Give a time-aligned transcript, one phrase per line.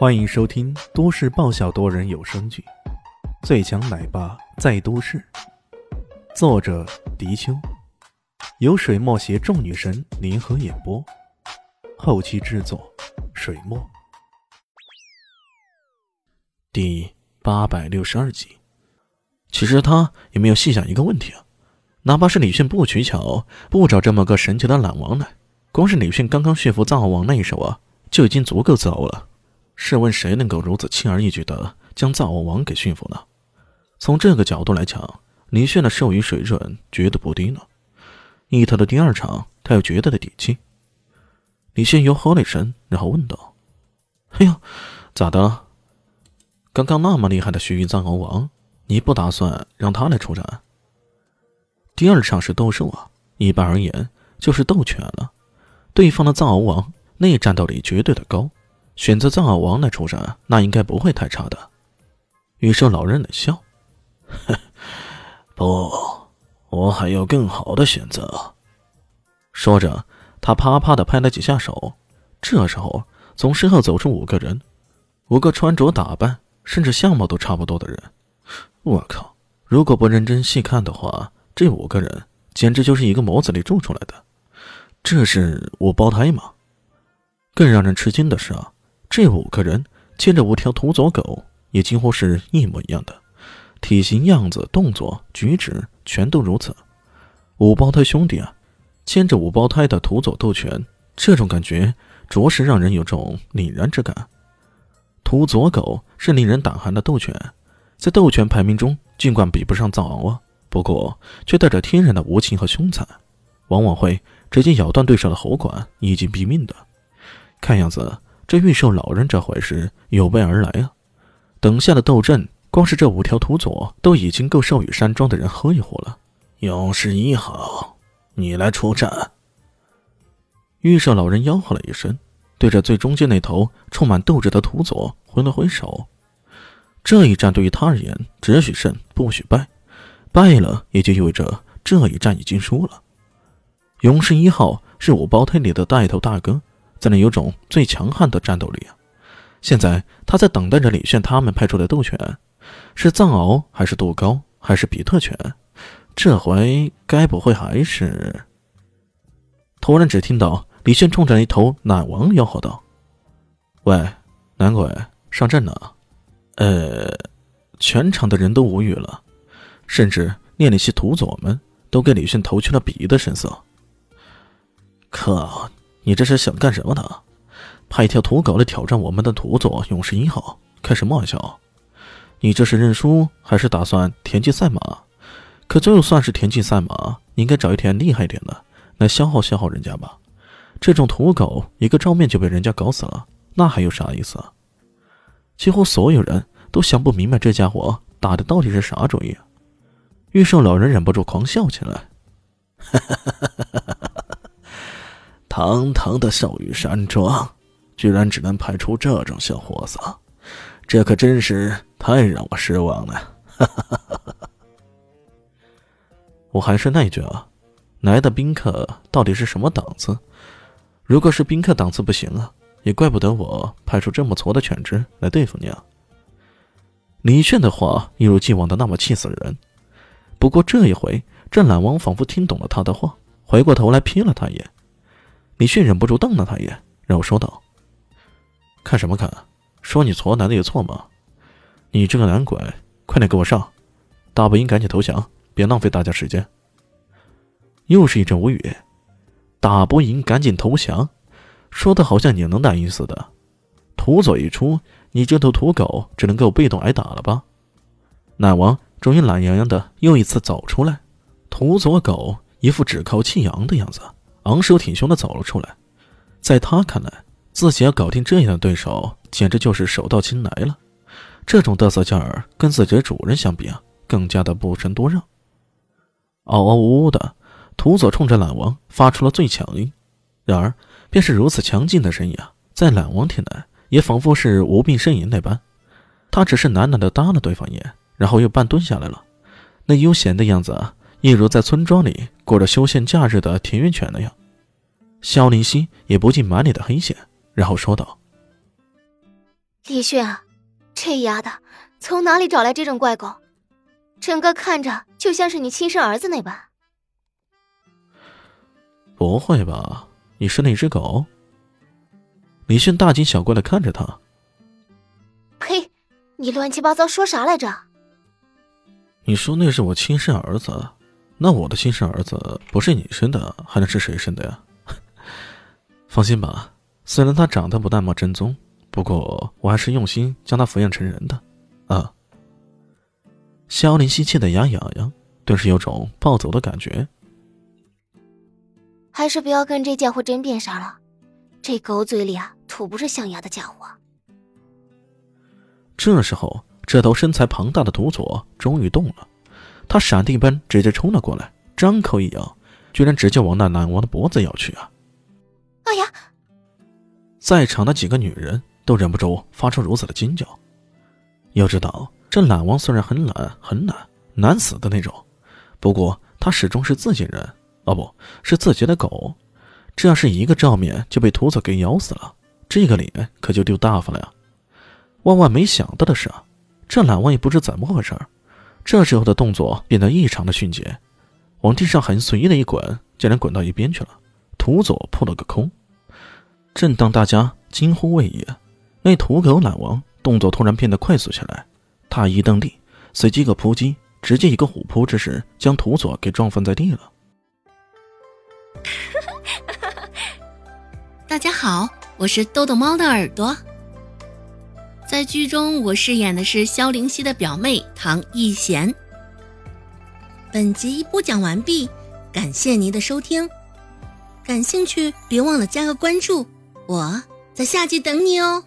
[0.00, 2.64] 欢迎收听都市爆笑多人有声剧
[3.46, 5.18] 《最强奶爸在都市》，
[6.34, 6.86] 作者：
[7.18, 7.52] 迪秋，
[8.60, 11.04] 由水墨携众女神联合演播，
[11.98, 12.90] 后期制作：
[13.34, 13.78] 水墨。
[16.72, 18.56] 第八百六十二集。
[19.50, 21.44] 其实他也没有细想一个问题啊，
[22.04, 25.34] 哪怕是李迅不取巧，不找这么个神奇的懒王来，
[25.70, 27.80] 光是李迅刚刚驯服藏獒王那一手啊，
[28.10, 29.26] 就已经足够自豪了。
[29.82, 33.18] 试问谁能够如此轻而易举地将藏獒王给驯服呢？
[33.98, 37.62] 从这个角度来讲，李炫的授予水准绝对不低呢。
[38.48, 40.58] 一头的第二场，他有绝对的底气。
[41.72, 43.54] 李炫又喝了一声，然后问道
[44.36, 44.60] ：“哎呀，
[45.14, 45.64] 咋的？
[46.74, 48.50] 刚刚那么厉害的须臾藏獒王，
[48.86, 50.60] 你不打算让他来出战？
[51.96, 53.08] 第二场是斗兽啊，
[53.38, 55.32] 一般而言就是斗犬了。
[55.94, 58.50] 对方的藏獒王内战斗力绝对的高。”
[59.00, 61.70] 选择藏獒王来出战，那应该不会太差的。
[62.58, 63.62] 玉兽老人冷笑
[65.56, 65.90] ：“不，
[66.68, 68.52] 我还有更好的选择。”
[69.54, 70.04] 说着，
[70.42, 71.94] 他啪啪的拍了几下手。
[72.42, 73.04] 这时候，
[73.36, 74.60] 从身后走出五个人，
[75.28, 77.98] 五个穿着打扮甚至相貌都差不多的人。
[78.82, 79.34] 我靠！
[79.64, 84.12] 如果不认真细看的话，这五个人简直就是一个模子里铸出来的。
[85.02, 86.50] 这是五胞胎吗？
[87.54, 88.70] 更让人吃惊的是啊！
[89.10, 89.84] 这五个人
[90.18, 93.20] 牵着五条土佐狗，也几乎是一模一样的，
[93.80, 96.74] 体型、样子、动作、举止全都如此。
[97.56, 98.54] 五胞胎兄弟啊，
[99.04, 101.92] 牵着五胞胎的土佐斗犬，这种感觉
[102.28, 104.28] 着实让人有种凛然之感。
[105.24, 107.34] 土佐狗是令人胆寒的斗犬，
[107.96, 113.04] 在斗犬排名中，尽管比不上藏獒啊，不过却带着天然的无情和凶残，
[113.66, 114.20] 往往会
[114.52, 116.76] 直接咬断对手的喉管，以及毙命的。
[117.60, 118.16] 看样子。
[118.50, 120.90] 这御兽老人这回是有备而来啊！
[121.60, 126.18] 等下的斗阵，光是这五条土佐都已经够寿羽山庄的人喝一壶了。
[126.58, 127.96] 勇士一号，
[128.34, 129.30] 你来出战。
[130.80, 132.18] 御兽老人吆喝了一声，
[132.58, 136.08] 对着最中间那头充满斗志的土佐挥了挥手。
[137.04, 139.68] 这一战对于他而言，只许胜不许败，
[140.32, 143.00] 败了也就意味着这一战已经输了。
[144.00, 146.60] 勇士一号是五胞胎里的带头大哥。
[147.00, 148.94] 在那有种最强悍的战斗力啊！
[149.62, 152.18] 现在他在等待着李炫他们派出的斗犬，
[152.94, 155.36] 是藏獒还是杜高还是比特犬？
[156.14, 158.44] 这回该不会还是……
[159.80, 162.82] 突然，只听到李炫冲着一头奶王吆喝道
[163.84, 164.06] ：“喂，
[164.56, 164.94] 男鬼，
[165.30, 165.74] 上阵呢！”
[166.56, 167.10] 呃，
[167.78, 169.22] 全场的人都无语了，
[169.86, 171.58] 甚至连那些土佐们
[171.88, 173.58] 都给李炫投去了鄙夷的神色。
[175.08, 175.70] 靠！
[176.10, 177.08] 你这是想干什么呢？
[177.88, 181.60] 派一条土狗来挑战我们的土佐勇士一号，开什么玩笑？
[182.40, 184.80] 你这是认输，还是打算田忌赛马？
[185.68, 188.64] 可就算是田忌赛马，你应该找一天厉害一点的
[188.96, 190.18] 来消耗消耗人家吧。
[190.80, 194.42] 这种土狗，一个照面就被人家搞死了，那还有啥意思？
[195.56, 199.36] 几乎所有人都想不明白这家伙打的到底是啥主意。
[200.32, 202.08] 玉圣老人忍不住狂笑起来，
[202.78, 203.79] 哈哈哈哈哈！
[205.60, 207.46] 堂堂的笑语山庄，
[207.94, 210.00] 居然只能派出这种小货色，
[210.86, 213.36] 这可真是太让我失望了。
[216.50, 217.46] 我还是那句啊，
[218.00, 220.18] 来的宾客到底是什么档次？
[221.04, 222.50] 如果是宾客档次不行啊，
[222.82, 225.84] 也怪不得我派出这么矬的犬只来对付你啊。
[227.20, 229.58] 李炫的话一如既往的那么气死人，
[230.38, 234.70] 不过这一回，这懒王仿佛听懂了他的话，回过头来瞥了他一眼。
[235.60, 237.60] 李迅忍不住瞪了他一眼，然后说道
[238.82, 239.30] ：“看什么看？
[239.82, 241.04] 说你矬，男的有错吗？
[241.90, 242.58] 你这个男鬼，
[243.04, 243.68] 快点给我上！
[244.32, 245.22] 打不赢赶紧投降，
[245.52, 246.46] 别浪费大家时间。”
[247.88, 248.74] 又是一阵无语。
[249.60, 251.06] 打不赢赶紧投降，
[251.70, 253.26] 说的好像你能打赢似的。
[253.98, 254.80] 土佐一出，
[255.10, 257.42] 你这头土狗只能够被动挨打了吧？
[258.38, 261.00] 奶王终于懒洋洋的又一次走出来，
[261.50, 264.00] 土佐狗一副趾高气扬的样子。
[264.44, 265.76] 昂首挺胸的走了出来，
[266.40, 267.12] 在他看来，
[267.52, 270.76] 自己要搞定这样的对手，简直就是手到擒来了。
[271.46, 275.22] 这种嘚瑟劲儿，跟自己的主人相比啊，更加的不争多让。
[276.44, 277.34] 嗷嗷呜呜的，
[277.76, 279.92] 土佐冲着懒王发出了最强音。
[280.44, 280.72] 然而，
[281.10, 285.60] 便是如此强劲的声音啊，在懒王听来，也仿佛是无病呻吟那般。
[286.30, 289.22] 他只是懒懒的搭了对方一眼，然后又半蹲下来了，
[289.86, 290.94] 那悠闲的样子啊。
[291.20, 294.36] 一如在村庄里过着休闲假日的田园犬那样，
[295.22, 297.16] 肖林熙也不禁满脸的黑线，
[297.54, 298.18] 然后说道
[299.86, 300.42] ：“李迅啊，
[300.92, 301.48] 这丫的
[302.00, 303.32] 从哪里找来这种怪狗？
[304.18, 306.60] 整个看着就像是你亲生儿子那般。
[309.14, 310.08] 不会吧？
[310.38, 311.24] 你是那只狗？
[312.66, 314.04] 李迅大惊小怪的看着他。
[315.60, 315.88] 呸！
[316.34, 317.72] 你乱七八糟说啥来着？
[319.22, 320.88] 你说那是我亲生儿子，
[321.42, 324.60] 那我的亲生儿子不是你生的，还能是谁生的呀？
[326.06, 326.70] 放心吧，
[327.06, 328.54] 虽然他长得不那么正宗，
[328.90, 331.40] 不过我还是用心将他抚养成人的。
[331.86, 332.12] 啊！
[333.68, 335.10] 萧林希气得牙痒痒，
[335.46, 337.08] 顿时有种暴走的感觉。
[339.10, 340.98] 还是不要跟这家伙争辩啥了，
[341.62, 343.86] 这狗嘴里啊吐不是象牙的家伙。
[345.96, 349.26] 这时候，这头身材庞大的土佐终于动了，
[349.90, 352.56] 他闪电般直接冲了过来，张口一咬，
[352.92, 354.88] 居然直接往那懒王的脖子咬去啊！
[355.82, 356.04] 哎呀！
[357.40, 360.46] 在场的几个女人都忍不住发出如此的惊叫。
[361.54, 363.96] 要知道，这懒王虽然很懒很懒
[364.32, 365.12] 难死的那种，
[365.80, 367.52] 不过他始终是自己人。
[367.82, 368.14] 哦，不
[368.44, 369.34] 是自己的狗，
[369.96, 372.32] 这要是一个照面就被土佐给咬死了，
[372.68, 374.32] 这个脸可就丢大发了呀！
[375.24, 376.30] 万万没想到的是，
[376.86, 378.14] 这懒王也不知怎么回事
[378.84, 380.98] 这时候的动作变得异常的迅捷，
[381.60, 384.08] 往地上很随意的一滚，竟然滚到一边去了。
[384.58, 385.70] 土佐扑了个空。
[386.74, 388.46] 正当大家惊呼未已，
[389.02, 391.64] 那土狗懒王动作突然变得快速起来，
[392.08, 392.78] 他一蹬地，
[393.12, 397.00] 随即一个扑击，直接一个虎扑之势将土佐给撞翻在地了。
[401.26, 403.56] 大家好，我是豆豆猫的耳朵。
[405.10, 408.94] 在剧中，我饰演的是萧灵溪的表妹唐艺贤。
[410.52, 411.88] 本集播讲完毕，
[412.32, 413.50] 感谢您的收听。
[414.44, 416.46] 感兴趣，别忘了加个关注，
[416.86, 417.20] 我
[417.52, 418.62] 在下集等你哦。